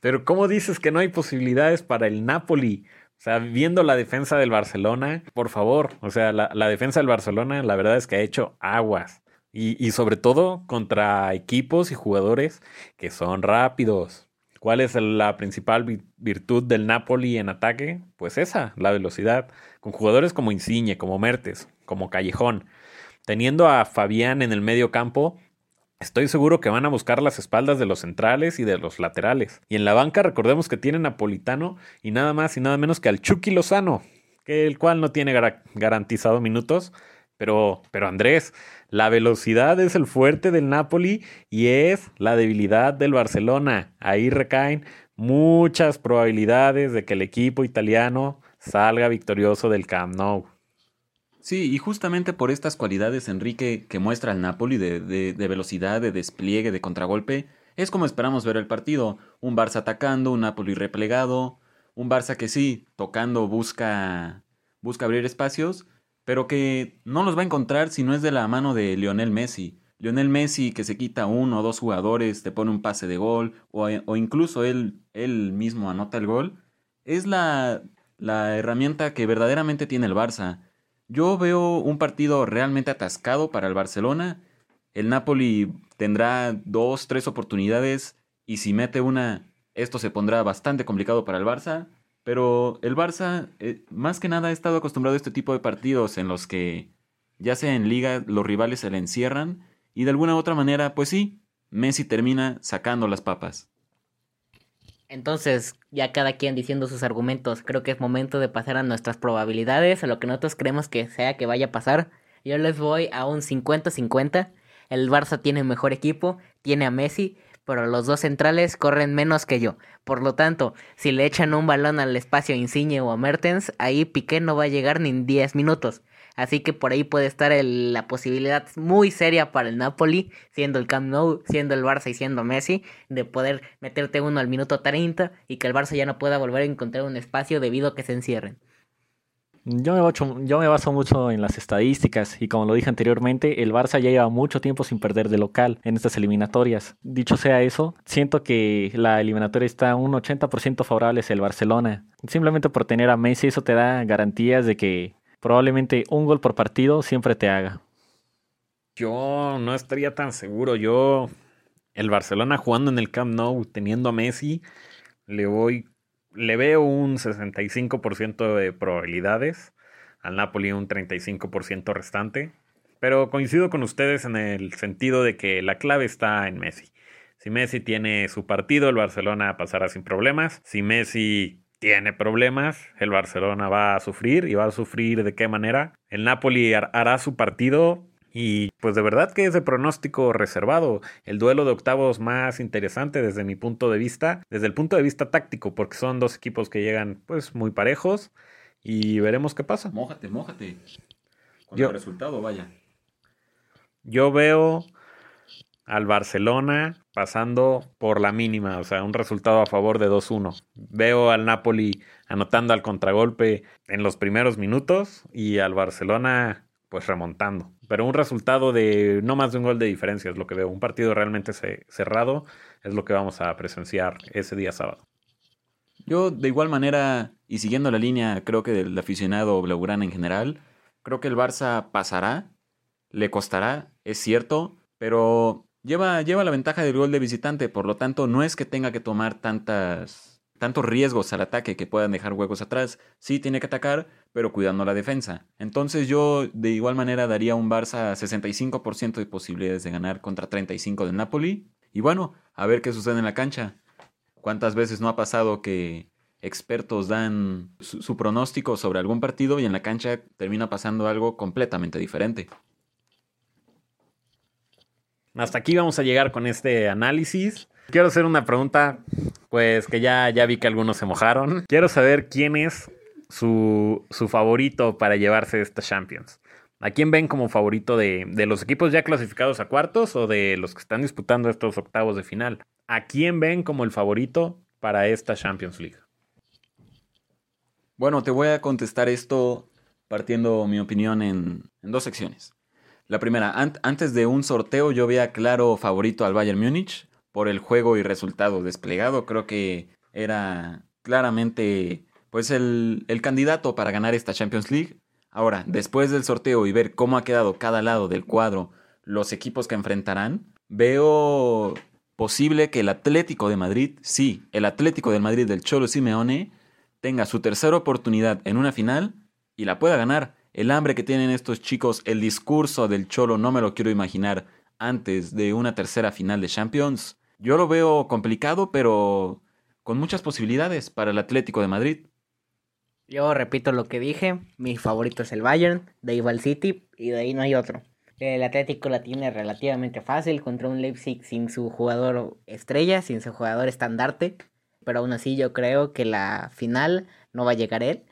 Pero 0.00 0.24
¿cómo 0.24 0.48
dices 0.48 0.80
que 0.80 0.90
no 0.90 0.98
hay 0.98 1.08
posibilidades 1.08 1.82
para 1.82 2.06
el 2.06 2.26
Napoli? 2.26 2.84
O 3.18 3.22
sea, 3.24 3.38
viendo 3.38 3.82
la 3.82 3.96
defensa 3.96 4.36
del 4.36 4.50
Barcelona, 4.50 5.22
por 5.32 5.48
favor, 5.48 5.92
o 6.00 6.10
sea, 6.10 6.32
la, 6.32 6.68
defensa 6.68 7.00
del 7.00 7.06
Barcelona 7.06 7.62
la 7.62 7.76
verdad 7.76 7.96
es 7.96 8.06
que 8.06 8.16
ha 8.16 8.20
hecho 8.20 8.56
aguas. 8.60 9.22
Y, 9.50 9.82
y 9.82 9.92
sobre 9.92 10.16
todo 10.16 10.64
contra 10.66 11.32
equipos 11.32 11.90
y 11.90 11.94
jugadores 11.94 12.60
que 12.96 13.10
son 13.10 13.42
rápidos. 13.42 14.28
¿Cuál 14.60 14.80
es 14.80 14.94
la 14.94 15.36
principal 15.36 16.02
virtud 16.16 16.64
del 16.64 16.86
Napoli 16.86 17.38
en 17.38 17.48
ataque? 17.48 18.00
Pues 18.16 18.36
esa, 18.36 18.72
la 18.76 18.90
velocidad. 18.90 19.48
Con 19.80 19.92
jugadores 19.92 20.32
como 20.32 20.52
Insigne, 20.52 20.98
como 20.98 21.18
Mertes, 21.18 21.68
como 21.84 22.10
Callejón. 22.10 22.64
Teniendo 23.26 23.68
a 23.68 23.84
Fabián 23.84 24.42
en 24.42 24.52
el 24.52 24.60
medio 24.60 24.90
campo, 24.90 25.38
Estoy 26.00 26.28
seguro 26.28 26.60
que 26.60 26.68
van 26.68 26.84
a 26.84 26.90
buscar 26.90 27.22
las 27.22 27.38
espaldas 27.38 27.78
de 27.78 27.86
los 27.86 28.00
centrales 28.00 28.58
y 28.58 28.64
de 28.64 28.76
los 28.76 28.98
laterales. 28.98 29.62
Y 29.70 29.76
en 29.76 29.86
la 29.86 29.94
banca 29.94 30.22
recordemos 30.22 30.68
que 30.68 30.76
tiene 30.76 30.98
Napolitano 30.98 31.78
y 32.02 32.10
nada 32.10 32.34
más 32.34 32.58
y 32.58 32.60
nada 32.60 32.76
menos 32.76 33.00
que 33.00 33.08
al 33.08 33.22
Chucky 33.22 33.52
Lozano, 33.52 34.02
que 34.44 34.66
el 34.66 34.76
cual 34.78 35.00
no 35.00 35.12
tiene 35.12 35.32
garantizado 35.74 36.42
minutos. 36.42 36.92
Pero, 37.38 37.80
pero 37.90 38.06
Andrés, 38.06 38.52
la 38.90 39.08
velocidad 39.08 39.80
es 39.80 39.94
el 39.94 40.06
fuerte 40.06 40.50
del 40.50 40.68
Napoli 40.68 41.24
y 41.48 41.68
es 41.68 42.10
la 42.18 42.36
debilidad 42.36 42.92
del 42.92 43.14
Barcelona. 43.14 43.94
Ahí 43.98 44.28
recaen 44.28 44.84
muchas 45.16 45.98
probabilidades 45.98 46.92
de 46.92 47.06
que 47.06 47.14
el 47.14 47.22
equipo 47.22 47.64
italiano 47.64 48.42
salga 48.58 49.08
victorioso 49.08 49.70
del 49.70 49.86
Camp 49.86 50.14
Nou. 50.16 50.53
Sí, 51.44 51.70
y 51.70 51.76
justamente 51.76 52.32
por 52.32 52.50
estas 52.50 52.74
cualidades, 52.74 53.28
Enrique, 53.28 53.86
que 53.86 53.98
muestra 53.98 54.32
el 54.32 54.40
Napoli 54.40 54.78
de, 54.78 54.98
de, 55.00 55.48
velocidad, 55.48 56.00
de 56.00 56.10
despliegue, 56.10 56.72
de 56.72 56.80
contragolpe, 56.80 57.48
es 57.76 57.90
como 57.90 58.06
esperamos 58.06 58.46
ver 58.46 58.56
el 58.56 58.66
partido. 58.66 59.18
Un 59.42 59.54
Barça 59.54 59.76
atacando, 59.76 60.32
un 60.32 60.40
Napoli 60.40 60.72
replegado, 60.72 61.58
un 61.94 62.08
Barça 62.08 62.38
que 62.38 62.48
sí, 62.48 62.88
tocando 62.96 63.46
busca, 63.46 64.42
busca 64.80 65.04
abrir 65.04 65.26
espacios, 65.26 65.86
pero 66.24 66.48
que 66.48 67.02
no 67.04 67.22
los 67.24 67.36
va 67.36 67.42
a 67.42 67.44
encontrar 67.44 67.90
si 67.90 68.04
no 68.04 68.14
es 68.14 68.22
de 68.22 68.32
la 68.32 68.48
mano 68.48 68.72
de 68.72 68.96
Lionel 68.96 69.30
Messi. 69.30 69.78
Lionel 69.98 70.30
Messi 70.30 70.72
que 70.72 70.84
se 70.84 70.96
quita 70.96 71.26
uno 71.26 71.60
o 71.60 71.62
dos 71.62 71.78
jugadores, 71.78 72.42
te 72.42 72.52
pone 72.52 72.70
un 72.70 72.80
pase 72.80 73.06
de 73.06 73.18
gol, 73.18 73.52
o, 73.70 73.86
o 74.06 74.16
incluso 74.16 74.64
él, 74.64 75.02
él 75.12 75.52
mismo 75.52 75.90
anota 75.90 76.16
el 76.16 76.26
gol, 76.26 76.64
es 77.04 77.26
la, 77.26 77.82
la 78.16 78.56
herramienta 78.56 79.12
que 79.12 79.26
verdaderamente 79.26 79.86
tiene 79.86 80.06
el 80.06 80.14
Barça. 80.14 80.70
Yo 81.08 81.36
veo 81.38 81.78
un 81.78 81.98
partido 81.98 82.46
realmente 82.46 82.90
atascado 82.90 83.50
para 83.50 83.68
el 83.68 83.74
Barcelona. 83.74 84.40
El 84.94 85.08
Napoli 85.08 85.72
tendrá 85.96 86.52
dos, 86.64 87.08
tres 87.08 87.26
oportunidades 87.28 88.16
y 88.46 88.58
si 88.58 88.72
mete 88.72 89.00
una, 89.00 89.52
esto 89.74 89.98
se 89.98 90.10
pondrá 90.10 90.42
bastante 90.42 90.84
complicado 90.84 91.24
para 91.24 91.38
el 91.38 91.44
Barça. 91.44 91.88
Pero 92.22 92.78
el 92.82 92.96
Barça, 92.96 93.50
eh, 93.58 93.84
más 93.90 94.18
que 94.18 94.28
nada, 94.28 94.48
ha 94.48 94.52
estado 94.52 94.78
acostumbrado 94.78 95.14
a 95.14 95.18
este 95.18 95.30
tipo 95.30 95.52
de 95.52 95.58
partidos 95.58 96.16
en 96.16 96.26
los 96.26 96.46
que, 96.46 96.88
ya 97.38 97.54
sea 97.54 97.74
en 97.74 97.88
liga, 97.88 98.24
los 98.26 98.46
rivales 98.46 98.80
se 98.80 98.90
le 98.90 98.98
encierran 98.98 99.62
y 99.92 100.04
de 100.04 100.10
alguna 100.10 100.34
u 100.34 100.38
otra 100.38 100.54
manera, 100.54 100.94
pues 100.94 101.10
sí, 101.10 101.40
Messi 101.70 102.04
termina 102.04 102.58
sacando 102.62 103.08
las 103.08 103.20
papas. 103.20 103.68
Entonces, 105.14 105.76
ya 105.92 106.10
cada 106.10 106.32
quien 106.38 106.56
diciendo 106.56 106.88
sus 106.88 107.04
argumentos, 107.04 107.62
creo 107.62 107.84
que 107.84 107.92
es 107.92 108.00
momento 108.00 108.40
de 108.40 108.48
pasar 108.48 108.76
a 108.76 108.82
nuestras 108.82 109.16
probabilidades, 109.16 110.02
a 110.02 110.08
lo 110.08 110.18
que 110.18 110.26
nosotros 110.26 110.56
creemos 110.56 110.88
que 110.88 111.08
sea 111.08 111.36
que 111.36 111.46
vaya 111.46 111.66
a 111.66 111.70
pasar. 111.70 112.10
Yo 112.44 112.58
les 112.58 112.80
voy 112.80 113.08
a 113.12 113.24
un 113.24 113.40
50-50. 113.40 114.50
El 114.90 115.08
Barça 115.08 115.40
tiene 115.40 115.62
mejor 115.62 115.92
equipo, 115.92 116.38
tiene 116.62 116.84
a 116.84 116.90
Messi, 116.90 117.38
pero 117.64 117.86
los 117.86 118.06
dos 118.06 118.18
centrales 118.18 118.76
corren 118.76 119.14
menos 119.14 119.46
que 119.46 119.60
yo. 119.60 119.76
Por 120.02 120.20
lo 120.20 120.34
tanto, 120.34 120.74
si 120.96 121.12
le 121.12 121.26
echan 121.26 121.54
un 121.54 121.68
balón 121.68 122.00
al 122.00 122.16
espacio 122.16 122.56
a 122.56 122.58
Insigne 122.58 123.00
o 123.00 123.12
a 123.12 123.16
Mertens, 123.16 123.72
ahí 123.78 124.04
Piqué 124.04 124.40
no 124.40 124.56
va 124.56 124.64
a 124.64 124.68
llegar 124.68 124.98
ni 124.98 125.10
en 125.10 125.26
10 125.26 125.54
minutos. 125.54 126.02
Así 126.34 126.60
que 126.60 126.72
por 126.72 126.92
ahí 126.92 127.04
puede 127.04 127.26
estar 127.26 127.52
la 127.62 128.06
posibilidad 128.08 128.66
muy 128.76 129.10
seria 129.10 129.52
para 129.52 129.68
el 129.68 129.78
Napoli, 129.78 130.30
siendo 130.50 130.78
el 130.78 130.86
Camp 130.86 131.08
Nou, 131.08 131.42
siendo 131.46 131.74
el 131.74 131.84
Barça 131.84 132.08
y 132.10 132.14
siendo 132.14 132.44
Messi, 132.44 132.82
de 133.08 133.24
poder 133.24 133.62
meterte 133.80 134.20
uno 134.20 134.40
al 134.40 134.48
minuto 134.48 134.80
30 134.80 135.32
y 135.48 135.58
que 135.58 135.66
el 135.66 135.74
Barça 135.74 135.94
ya 135.94 136.06
no 136.06 136.18
pueda 136.18 136.38
volver 136.38 136.62
a 136.62 136.66
encontrar 136.66 137.04
un 137.04 137.16
espacio 137.16 137.60
debido 137.60 137.88
a 137.88 137.94
que 137.94 138.02
se 138.02 138.12
encierren. 138.12 138.58
Yo 139.66 139.94
me, 139.94 140.00
baso, 140.02 140.36
yo 140.42 140.58
me 140.58 140.68
baso 140.68 140.92
mucho 140.92 141.30
en 141.30 141.40
las 141.40 141.56
estadísticas 141.56 142.36
y 142.42 142.48
como 142.48 142.66
lo 142.66 142.74
dije 142.74 142.90
anteriormente, 142.90 143.62
el 143.62 143.72
Barça 143.72 143.98
ya 143.98 144.10
lleva 144.10 144.28
mucho 144.28 144.60
tiempo 144.60 144.84
sin 144.84 144.98
perder 144.98 145.30
de 145.30 145.38
local 145.38 145.78
en 145.84 145.96
estas 145.96 146.18
eliminatorias. 146.18 146.98
Dicho 147.00 147.38
sea 147.38 147.62
eso, 147.62 147.94
siento 148.04 148.42
que 148.42 148.92
la 148.94 149.22
eliminatoria 149.22 149.64
está 149.64 149.96
un 149.96 150.12
80% 150.12 150.84
favorable 150.84 151.20
hacia 151.20 151.32
el 151.32 151.40
Barcelona. 151.40 152.04
Simplemente 152.28 152.68
por 152.68 152.84
tener 152.84 153.08
a 153.08 153.16
Messi 153.16 153.46
eso 153.46 153.62
te 153.62 153.72
da 153.72 154.04
garantías 154.04 154.66
de 154.66 154.76
que 154.76 155.14
probablemente 155.44 156.04
un 156.08 156.24
gol 156.24 156.40
por 156.40 156.54
partido 156.54 157.02
siempre 157.02 157.34
te 157.34 157.50
haga. 157.50 157.82
Yo 158.96 159.58
no 159.60 159.74
estaría 159.74 160.14
tan 160.14 160.32
seguro. 160.32 160.74
Yo, 160.74 161.28
el 161.92 162.08
Barcelona 162.08 162.56
jugando 162.56 162.90
en 162.90 162.98
el 162.98 163.10
Camp 163.10 163.34
Nou, 163.34 163.66
teniendo 163.66 164.08
a 164.08 164.12
Messi, 164.12 164.62
le 165.26 165.44
voy, 165.44 165.84
le 166.32 166.56
veo 166.56 166.80
un 166.80 167.18
65% 167.18 168.54
de 168.54 168.72
probabilidades. 168.72 169.74
Al 170.22 170.36
Napoli 170.36 170.72
un 170.72 170.88
35% 170.88 171.92
restante. 171.92 172.52
Pero 172.98 173.28
coincido 173.28 173.68
con 173.68 173.82
ustedes 173.82 174.24
en 174.24 174.36
el 174.36 174.72
sentido 174.72 175.22
de 175.22 175.36
que 175.36 175.60
la 175.60 175.76
clave 175.76 176.06
está 176.06 176.48
en 176.48 176.58
Messi. 176.58 176.94
Si 177.36 177.50
Messi 177.50 177.80
tiene 177.80 178.28
su 178.28 178.46
partido, 178.46 178.88
el 178.88 178.94
Barcelona 178.94 179.58
pasará 179.58 179.90
sin 179.90 180.04
problemas. 180.04 180.62
Si 180.64 180.80
Messi 180.80 181.63
tiene 181.84 182.14
problemas, 182.14 182.88
el 182.98 183.10
Barcelona 183.10 183.68
va 183.68 183.94
a 183.94 184.00
sufrir 184.00 184.46
y 184.46 184.54
va 184.54 184.64
a 184.64 184.70
sufrir 184.70 185.22
de 185.22 185.34
qué 185.34 185.48
manera. 185.48 185.92
El 186.08 186.24
Napoli 186.24 186.72
hará 186.72 187.18
su 187.18 187.36
partido 187.36 188.06
y 188.32 188.70
pues 188.80 188.94
de 188.94 189.02
verdad 189.02 189.34
que 189.34 189.44
es 189.44 189.52
de 189.52 189.60
pronóstico 189.60 190.32
reservado. 190.32 191.02
El 191.24 191.38
duelo 191.38 191.66
de 191.66 191.72
octavos 191.72 192.20
más 192.20 192.58
interesante 192.58 193.20
desde 193.20 193.44
mi 193.44 193.54
punto 193.54 193.90
de 193.90 193.98
vista, 193.98 194.40
desde 194.48 194.66
el 194.66 194.72
punto 194.72 194.96
de 194.96 195.02
vista 195.02 195.30
táctico, 195.30 195.74
porque 195.74 195.98
son 195.98 196.20
dos 196.20 196.36
equipos 196.36 196.70
que 196.70 196.80
llegan 196.80 197.20
pues 197.26 197.54
muy 197.54 197.70
parejos 197.70 198.30
y 198.82 199.20
veremos 199.20 199.54
qué 199.54 199.62
pasa. 199.62 199.90
Mójate, 199.90 200.28
mójate. 200.28 200.78
Con 201.66 201.78
el 201.78 201.92
resultado, 201.92 202.40
vaya. 202.40 202.66
Yo 204.04 204.32
veo 204.32 204.86
al 205.84 206.06
Barcelona 206.06 207.04
pasando 207.12 207.84
por 207.98 208.20
la 208.20 208.32
mínima, 208.32 208.78
o 208.78 208.84
sea, 208.84 209.02
un 209.02 209.12
resultado 209.12 209.60
a 209.60 209.66
favor 209.66 209.98
de 209.98 210.08
2-1. 210.08 210.64
Veo 210.74 211.30
al 211.30 211.44
Napoli 211.44 212.02
anotando 212.26 212.72
al 212.72 212.82
contragolpe 212.82 213.64
en 213.88 214.02
los 214.02 214.16
primeros 214.16 214.58
minutos 214.58 215.24
y 215.32 215.58
al 215.58 215.74
Barcelona 215.74 216.66
pues 216.88 217.06
remontando. 217.06 217.72
Pero 217.88 218.04
un 218.04 218.14
resultado 218.14 218.72
de 218.72 219.20
no 219.22 219.36
más 219.36 219.52
de 219.52 219.58
un 219.58 219.64
gol 219.64 219.78
de 219.78 219.86
diferencia 219.86 220.30
es 220.30 220.38
lo 220.38 220.46
que 220.46 220.54
veo. 220.54 220.68
Un 220.68 220.80
partido 220.80 221.12
realmente 221.12 221.52
cerrado 221.52 222.44
es 222.82 222.94
lo 222.94 223.04
que 223.04 223.12
vamos 223.12 223.40
a 223.40 223.56
presenciar 223.56 224.18
ese 224.32 224.54
día 224.54 224.72
sábado. 224.72 225.06
Yo 226.06 226.30
de 226.30 226.48
igual 226.48 226.68
manera, 226.68 227.32
y 227.48 227.58
siguiendo 227.58 227.90
la 227.90 227.98
línea 227.98 228.42
creo 228.44 228.62
que 228.62 228.72
del 228.72 228.96
aficionado 228.98 229.60
blaugrana 229.60 230.04
en 230.04 230.12
general, 230.12 230.60
creo 231.02 231.20
que 231.20 231.28
el 231.28 231.36
Barça 231.36 231.90
pasará, 231.90 232.50
le 233.10 233.30
costará, 233.30 233.90
es 234.04 234.18
cierto, 234.18 234.76
pero 234.98 235.66
lleva, 235.84 236.22
lleva 236.22 236.44
la 236.44 236.50
ventaja 236.50 236.82
del 236.82 236.96
gol 236.96 237.12
de 237.12 237.20
visitante, 237.20 237.68
por 237.68 237.86
lo 237.86 237.96
tanto 237.96 238.26
no 238.26 238.42
es 238.42 238.56
que 238.56 238.64
tenga 238.64 238.90
que 238.90 239.00
tomar 239.00 239.34
tantas, 239.34 240.42
tantos 240.58 240.84
riesgos 240.84 241.32
al 241.32 241.42
ataque 241.42 241.76
que 241.76 241.86
puedan 241.86 242.10
dejar 242.10 242.32
huecos 242.32 242.62
atrás. 242.62 242.98
Sí 243.18 243.38
tiene 243.38 243.60
que 243.60 243.66
atacar, 243.66 244.08
pero 244.32 244.52
cuidando 244.52 244.84
la 244.84 244.94
defensa. 244.94 245.46
Entonces 245.58 246.08
yo 246.08 246.48
de 246.52 246.70
igual 246.70 246.96
manera 246.96 247.26
daría 247.26 247.54
un 247.54 247.70
Barça 247.70 248.16
65% 248.16 249.14
de 249.14 249.26
posibilidades 249.26 249.84
de 249.84 249.90
ganar 249.90 250.20
contra 250.20 250.48
35 250.48 251.06
del 251.06 251.16
Napoli. 251.16 251.70
Y 251.92 252.00
bueno, 252.00 252.32
a 252.54 252.66
ver 252.66 252.82
qué 252.82 252.92
sucede 252.92 253.18
en 253.18 253.24
la 253.24 253.34
cancha. 253.34 253.76
¿Cuántas 254.40 254.74
veces 254.74 255.00
no 255.00 255.08
ha 255.08 255.16
pasado 255.16 255.62
que 255.62 256.10
expertos 256.40 257.08
dan 257.08 257.74
su 257.80 258.16
pronóstico 258.16 258.76
sobre 258.76 258.98
algún 258.98 259.20
partido 259.20 259.58
y 259.58 259.64
en 259.64 259.72
la 259.72 259.80
cancha 259.80 260.22
termina 260.36 260.68
pasando 260.68 261.06
algo 261.08 261.36
completamente 261.36 261.98
diferente? 261.98 262.48
Hasta 265.36 265.58
aquí 265.58 265.76
vamos 265.76 265.98
a 265.98 266.02
llegar 266.02 266.32
con 266.32 266.46
este 266.46 266.88
análisis. 266.88 267.68
Quiero 267.90 268.08
hacer 268.08 268.24
una 268.24 268.44
pregunta, 268.44 268.98
pues 269.50 269.86
que 269.86 270.00
ya, 270.00 270.30
ya 270.30 270.46
vi 270.46 270.56
que 270.56 270.66
algunos 270.66 270.96
se 270.96 271.06
mojaron. 271.06 271.64
Quiero 271.68 271.88
saber 271.88 272.28
quién 272.28 272.56
es 272.56 272.90
su, 273.28 274.06
su 274.10 274.28
favorito 274.28 274.98
para 274.98 275.16
llevarse 275.16 275.60
esta 275.60 275.82
Champions. 275.82 276.40
¿A 276.80 276.90
quién 276.90 277.10
ven 277.10 277.28
como 277.28 277.48
favorito 277.48 277.96
de, 277.96 278.24
de, 278.28 278.46
los 278.46 278.62
equipos 278.62 278.92
ya 278.92 279.02
clasificados 279.02 279.60
a 279.60 279.68
cuartos 279.68 280.16
o 280.16 280.26
de 280.26 280.56
los 280.56 280.74
que 280.74 280.80
están 280.80 281.02
disputando 281.02 281.48
estos 281.48 281.78
octavos 281.78 282.16
de 282.16 282.22
final? 282.22 282.60
¿a 282.86 283.06
quién 283.06 283.40
ven 283.40 283.62
como 283.62 283.84
el 283.84 283.90
favorito 283.90 284.60
para 284.80 285.08
esta 285.08 285.34
Champions 285.34 285.80
League? 285.80 285.98
Bueno, 287.96 288.22
te 288.22 288.30
voy 288.30 288.48
a 288.48 288.60
contestar 288.60 289.08
esto 289.08 289.70
partiendo 290.08 290.66
mi 290.66 290.78
opinión 290.80 291.22
en, 291.22 291.70
en 291.82 291.92
dos 291.92 292.04
secciones. 292.04 292.53
La 293.06 293.18
primera, 293.18 293.52
antes 293.82 294.14
de 294.14 294.26
un 294.26 294.42
sorteo 294.42 294.92
yo 294.92 295.06
veía 295.06 295.32
claro 295.32 295.76
favorito 295.76 296.24
al 296.24 296.32
Bayern 296.32 296.58
Múnich 296.58 297.08
por 297.32 297.48
el 297.48 297.58
juego 297.58 297.96
y 297.96 298.02
resultado 298.02 298.62
desplegado. 298.62 299.26
Creo 299.26 299.46
que 299.46 299.88
era 300.12 300.84
claramente 301.02 302.06
pues 302.30 302.50
el, 302.50 303.04
el 303.08 303.20
candidato 303.20 303.74
para 303.74 303.90
ganar 303.90 304.14
esta 304.14 304.32
Champions 304.32 304.70
League. 304.70 304.96
Ahora, 305.30 305.64
después 305.66 306.10
del 306.10 306.24
sorteo 306.24 306.66
y 306.66 306.72
ver 306.72 306.94
cómo 306.94 307.16
ha 307.16 307.24
quedado 307.24 307.58
cada 307.58 307.82
lado 307.82 308.08
del 308.08 308.24
cuadro 308.24 308.70
los 309.02 309.32
equipos 309.32 309.68
que 309.68 309.74
enfrentarán, 309.74 310.54
veo 310.68 311.74
posible 312.16 312.70
que 312.70 312.80
el 312.80 312.88
Atlético 312.88 313.48
de 313.48 313.56
Madrid, 313.56 313.98
sí, 314.02 314.44
el 314.52 314.64
Atlético 314.64 315.10
del 315.10 315.22
Madrid 315.22 315.46
del 315.46 315.62
Cholo 315.62 315.88
Simeone, 315.88 316.52
tenga 317.00 317.26
su 317.26 317.40
tercera 317.40 317.76
oportunidad 317.76 318.40
en 318.44 318.56
una 318.56 318.72
final 318.72 319.14
y 319.56 319.64
la 319.64 319.78
pueda 319.78 319.96
ganar. 319.96 320.36
El 320.54 320.70
hambre 320.70 320.94
que 320.94 321.02
tienen 321.02 321.30
estos 321.30 321.60
chicos, 321.60 322.00
el 322.04 322.20
discurso 322.20 322.86
del 322.86 323.08
Cholo, 323.08 323.38
no 323.38 323.50
me 323.50 323.60
lo 323.60 323.74
quiero 323.74 323.90
imaginar 323.90 324.46
antes 324.78 325.34
de 325.34 325.52
una 325.52 325.74
tercera 325.74 326.12
final 326.12 326.40
de 326.40 326.46
Champions. 326.46 327.18
Yo 327.40 327.56
lo 327.56 327.66
veo 327.66 328.06
complicado, 328.06 328.70
pero 328.70 329.42
con 329.82 329.98
muchas 329.98 330.22
posibilidades 330.22 330.90
para 330.90 331.10
el 331.10 331.18
Atlético 331.18 331.60
de 331.60 331.66
Madrid. 331.66 332.06
Yo 333.08 333.34
repito 333.34 333.72
lo 333.72 333.86
que 333.86 333.98
dije, 333.98 334.38
mi 334.56 334.76
favorito 334.76 335.24
es 335.24 335.32
el 335.32 335.42
Bayern, 335.42 335.90
de 336.02 336.12
ahí 336.12 336.20
va 336.20 336.30
el 336.30 336.38
City 336.38 336.88
y 336.96 337.10
de 337.10 337.18
ahí 337.18 337.34
no 337.34 337.42
hay 337.42 337.56
otro. 337.56 337.82
El 338.20 338.44
Atlético 338.44 338.88
la 338.88 339.02
tiene 339.02 339.32
relativamente 339.32 340.02
fácil 340.02 340.40
contra 340.40 340.68
un 340.68 340.80
Leipzig 340.80 341.24
sin 341.24 341.50
su 341.50 341.68
jugador 341.68 342.38
estrella, 342.46 343.02
sin 343.02 343.20
su 343.20 343.32
jugador 343.32 343.66
estandarte, 343.66 344.36
pero 344.84 345.00
aún 345.00 345.12
así 345.12 345.36
yo 345.36 345.52
creo 345.52 345.92
que 345.92 346.04
la 346.04 346.52
final 346.54 347.08
no 347.32 347.44
va 347.44 347.50
a 347.50 347.54
llegar 347.54 347.82
él. 347.82 348.04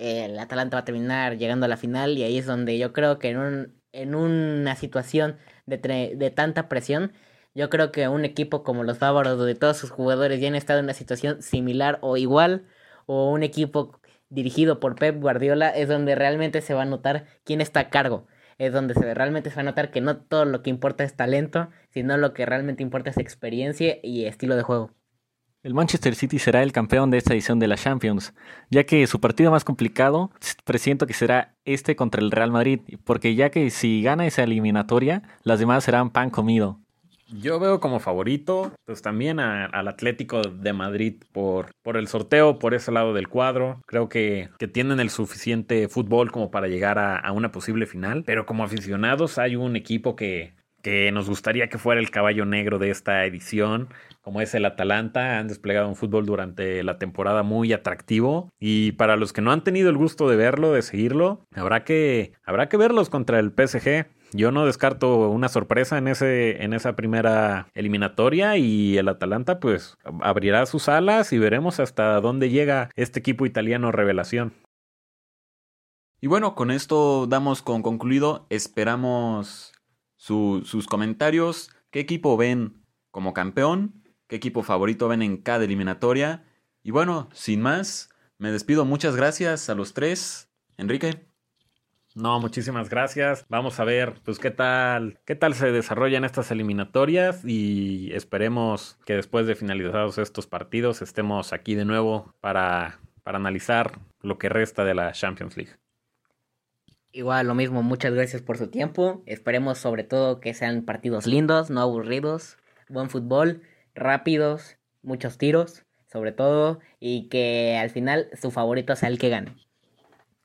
El 0.00 0.38
Atalanta 0.38 0.76
va 0.76 0.80
a 0.82 0.84
terminar 0.84 1.36
llegando 1.38 1.66
a 1.66 1.68
la 1.68 1.76
final 1.76 2.16
y 2.18 2.22
ahí 2.24 2.38
es 2.38 2.46
donde 2.46 2.78
yo 2.78 2.92
creo 2.92 3.18
que 3.18 3.30
en, 3.30 3.38
un, 3.38 3.80
en 3.92 4.14
una 4.14 4.76
situación 4.76 5.38
de, 5.66 5.78
de 6.16 6.30
tanta 6.30 6.68
presión, 6.68 7.12
yo 7.54 7.70
creo 7.70 7.92
que 7.92 8.08
un 8.08 8.24
equipo 8.24 8.62
como 8.64 8.84
los 8.84 8.98
Bávaros, 8.98 9.38
donde 9.38 9.54
todos 9.54 9.76
sus 9.76 9.90
jugadores 9.90 10.40
ya 10.40 10.48
han 10.48 10.54
estado 10.54 10.78
en 10.80 10.86
una 10.86 10.94
situación 10.94 11.42
similar 11.42 11.98
o 12.02 12.16
igual, 12.16 12.66
o 13.06 13.30
un 13.30 13.42
equipo 13.42 14.00
dirigido 14.28 14.80
por 14.80 14.96
Pep 14.96 15.20
Guardiola, 15.20 15.70
es 15.70 15.88
donde 15.88 16.14
realmente 16.14 16.60
se 16.62 16.74
va 16.74 16.82
a 16.82 16.84
notar 16.86 17.26
quién 17.44 17.60
está 17.60 17.80
a 17.80 17.90
cargo 17.90 18.26
es 18.60 18.72
donde 18.74 18.94
se 18.94 19.14
realmente 19.14 19.50
se 19.50 19.56
va 19.56 19.62
a 19.62 19.64
notar 19.64 19.90
que 19.90 20.02
no 20.02 20.18
todo 20.18 20.44
lo 20.44 20.62
que 20.62 20.70
importa 20.70 21.02
es 21.04 21.16
talento, 21.16 21.70
sino 21.90 22.16
lo 22.18 22.34
que 22.34 22.44
realmente 22.46 22.82
importa 22.82 23.10
es 23.10 23.16
experiencia 23.16 23.98
y 24.02 24.26
estilo 24.26 24.54
de 24.54 24.62
juego. 24.62 24.99
El 25.62 25.74
Manchester 25.74 26.14
City 26.14 26.38
será 26.38 26.62
el 26.62 26.72
campeón 26.72 27.10
de 27.10 27.18
esta 27.18 27.34
edición 27.34 27.58
de 27.58 27.68
la 27.68 27.76
Champions, 27.76 28.32
ya 28.70 28.84
que 28.84 29.06
su 29.06 29.20
partido 29.20 29.50
más 29.50 29.62
complicado 29.62 30.30
presiento 30.64 31.06
que 31.06 31.12
será 31.12 31.54
este 31.66 31.96
contra 31.96 32.22
el 32.22 32.30
Real 32.30 32.50
Madrid, 32.50 32.80
porque 33.04 33.34
ya 33.34 33.50
que 33.50 33.68
si 33.68 34.02
gana 34.02 34.26
esa 34.26 34.42
eliminatoria, 34.42 35.22
las 35.42 35.58
demás 35.58 35.84
serán 35.84 36.08
pan 36.08 36.30
comido. 36.30 36.80
Yo 37.28 37.60
veo 37.60 37.78
como 37.78 38.00
favorito, 38.00 38.72
pues 38.86 39.02
también 39.02 39.38
al 39.38 39.86
Atlético 39.86 40.40
de 40.40 40.72
Madrid 40.72 41.22
por, 41.30 41.72
por 41.82 41.98
el 41.98 42.08
sorteo, 42.08 42.58
por 42.58 42.72
ese 42.72 42.90
lado 42.90 43.12
del 43.12 43.28
cuadro. 43.28 43.82
Creo 43.86 44.08
que, 44.08 44.48
que 44.58 44.66
tienen 44.66 44.98
el 44.98 45.10
suficiente 45.10 45.88
fútbol 45.88 46.32
como 46.32 46.50
para 46.50 46.68
llegar 46.68 46.98
a, 46.98 47.16
a, 47.16 47.32
una 47.32 47.52
posible 47.52 47.86
final. 47.86 48.24
Pero 48.26 48.46
como 48.46 48.64
aficionados 48.64 49.38
hay 49.38 49.54
un 49.54 49.76
equipo 49.76 50.16
que, 50.16 50.54
que 50.82 51.10
nos 51.12 51.28
gustaría 51.28 51.68
que 51.68 51.78
fuera 51.78 52.00
el 52.00 52.10
caballo 52.10 52.44
negro 52.44 52.78
de 52.78 52.90
esta 52.90 53.24
edición, 53.24 53.88
como 54.20 54.40
es 54.40 54.54
el 54.54 54.64
Atalanta. 54.64 55.38
Han 55.38 55.48
desplegado 55.48 55.88
un 55.88 55.96
fútbol 55.96 56.26
durante 56.26 56.82
la 56.82 56.98
temporada 56.98 57.42
muy 57.42 57.72
atractivo. 57.72 58.50
Y 58.58 58.92
para 58.92 59.16
los 59.16 59.32
que 59.32 59.42
no 59.42 59.52
han 59.52 59.64
tenido 59.64 59.90
el 59.90 59.96
gusto 59.96 60.28
de 60.28 60.36
verlo, 60.36 60.72
de 60.72 60.82
seguirlo, 60.82 61.46
habrá 61.54 61.84
que, 61.84 62.32
habrá 62.44 62.68
que 62.68 62.76
verlos 62.76 63.10
contra 63.10 63.38
el 63.38 63.52
PSG. 63.52 64.06
Yo 64.32 64.52
no 64.52 64.64
descarto 64.64 65.28
una 65.30 65.48
sorpresa 65.48 65.98
en, 65.98 66.06
ese, 66.06 66.62
en 66.62 66.72
esa 66.72 66.94
primera 66.94 67.66
eliminatoria 67.74 68.56
y 68.56 68.96
el 68.96 69.08
Atalanta 69.08 69.58
pues 69.58 69.96
abrirá 70.20 70.66
sus 70.66 70.88
alas 70.88 71.32
y 71.32 71.38
veremos 71.38 71.80
hasta 71.80 72.20
dónde 72.20 72.48
llega 72.48 72.90
este 72.94 73.18
equipo 73.18 73.44
italiano 73.44 73.90
revelación. 73.90 74.52
Y 76.20 76.26
bueno, 76.26 76.54
con 76.54 76.70
esto 76.70 77.26
damos 77.26 77.62
con 77.62 77.82
concluido. 77.82 78.46
Esperamos 78.50 79.72
sus 80.20 80.86
comentarios. 80.86 81.70
¿Qué 81.90 82.00
equipo 82.00 82.36
ven 82.36 82.84
como 83.10 83.32
campeón? 83.32 84.04
¿Qué 84.26 84.36
equipo 84.36 84.62
favorito 84.62 85.08
ven 85.08 85.22
en 85.22 85.38
cada 85.38 85.64
eliminatoria? 85.64 86.44
Y 86.82 86.90
bueno, 86.90 87.28
sin 87.32 87.62
más, 87.62 88.10
me 88.38 88.52
despido. 88.52 88.84
Muchas 88.84 89.16
gracias 89.16 89.70
a 89.70 89.74
los 89.74 89.94
tres. 89.94 90.50
Enrique. 90.76 91.26
No, 92.14 92.38
muchísimas 92.38 92.90
gracias. 92.90 93.46
Vamos 93.48 93.80
a 93.80 93.84
ver, 93.84 94.14
pues 94.24 94.38
qué 94.38 94.50
tal, 94.50 95.20
qué 95.24 95.36
tal 95.36 95.54
se 95.54 95.72
desarrollan 95.72 96.24
estas 96.24 96.50
eliminatorias 96.50 97.44
y 97.44 98.12
esperemos 98.12 98.98
que 99.06 99.14
después 99.14 99.46
de 99.46 99.54
finalizados 99.54 100.18
estos 100.18 100.46
partidos 100.46 101.02
estemos 101.02 101.52
aquí 101.52 101.74
de 101.76 101.84
nuevo 101.84 102.34
para, 102.40 103.00
para 103.22 103.38
analizar 103.38 104.00
lo 104.20 104.38
que 104.38 104.48
resta 104.48 104.84
de 104.84 104.94
la 104.94 105.12
Champions 105.12 105.56
League. 105.56 105.76
Igual 107.12 107.48
lo 107.48 107.54
mismo, 107.54 107.82
muchas 107.82 108.14
gracias 108.14 108.42
por 108.42 108.56
su 108.56 108.68
tiempo. 108.68 109.22
Esperemos 109.26 109.78
sobre 109.78 110.04
todo 110.04 110.40
que 110.40 110.54
sean 110.54 110.82
partidos 110.82 111.26
lindos, 111.26 111.68
no 111.70 111.80
aburridos, 111.80 112.56
buen 112.88 113.10
fútbol, 113.10 113.62
rápidos, 113.94 114.76
muchos 115.02 115.36
tiros, 115.36 115.84
sobre 116.12 116.32
todo, 116.32 116.78
y 117.00 117.28
que 117.28 117.76
al 117.80 117.90
final 117.90 118.28
su 118.40 118.50
favorito 118.50 118.94
sea 118.94 119.08
el 119.08 119.18
que 119.18 119.28
gane. 119.28 119.56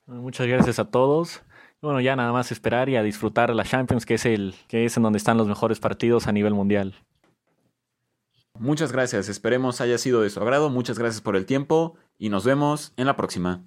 Muchas 0.08 0.48
gracias 0.48 0.80
a 0.80 0.86
todos. 0.86 1.44
Bueno, 1.82 2.02
ya 2.02 2.16
nada 2.16 2.32
más 2.32 2.52
esperar 2.52 2.90
y 2.90 2.96
a 2.96 3.04
disfrutar 3.04 3.54
la 3.54 3.64
Champions, 3.64 4.06
que 4.06 4.16
es 4.16 4.26
el 4.26 4.56
que 4.68 4.86
es 4.86 4.98
en 4.98 5.04
donde 5.04 5.18
están 5.18 5.38
los 5.38 5.48
mejores 5.48 5.80
partidos 5.80 6.28
a 6.28 6.32
nivel 6.32 6.54
mundial. 6.54 6.96
Muchas 8.58 8.92
gracias, 8.92 9.28
esperemos 9.28 9.82
haya 9.82 9.98
sido 9.98 10.22
de 10.22 10.30
su 10.30 10.40
agrado, 10.40 10.70
muchas 10.70 10.98
gracias 10.98 11.22
por 11.22 11.36
el 11.36 11.46
tiempo 11.46 11.96
y 12.18 12.30
nos 12.30 12.46
vemos 12.46 12.94
en 12.96 13.06
la 13.06 13.18
próxima. 13.18 13.62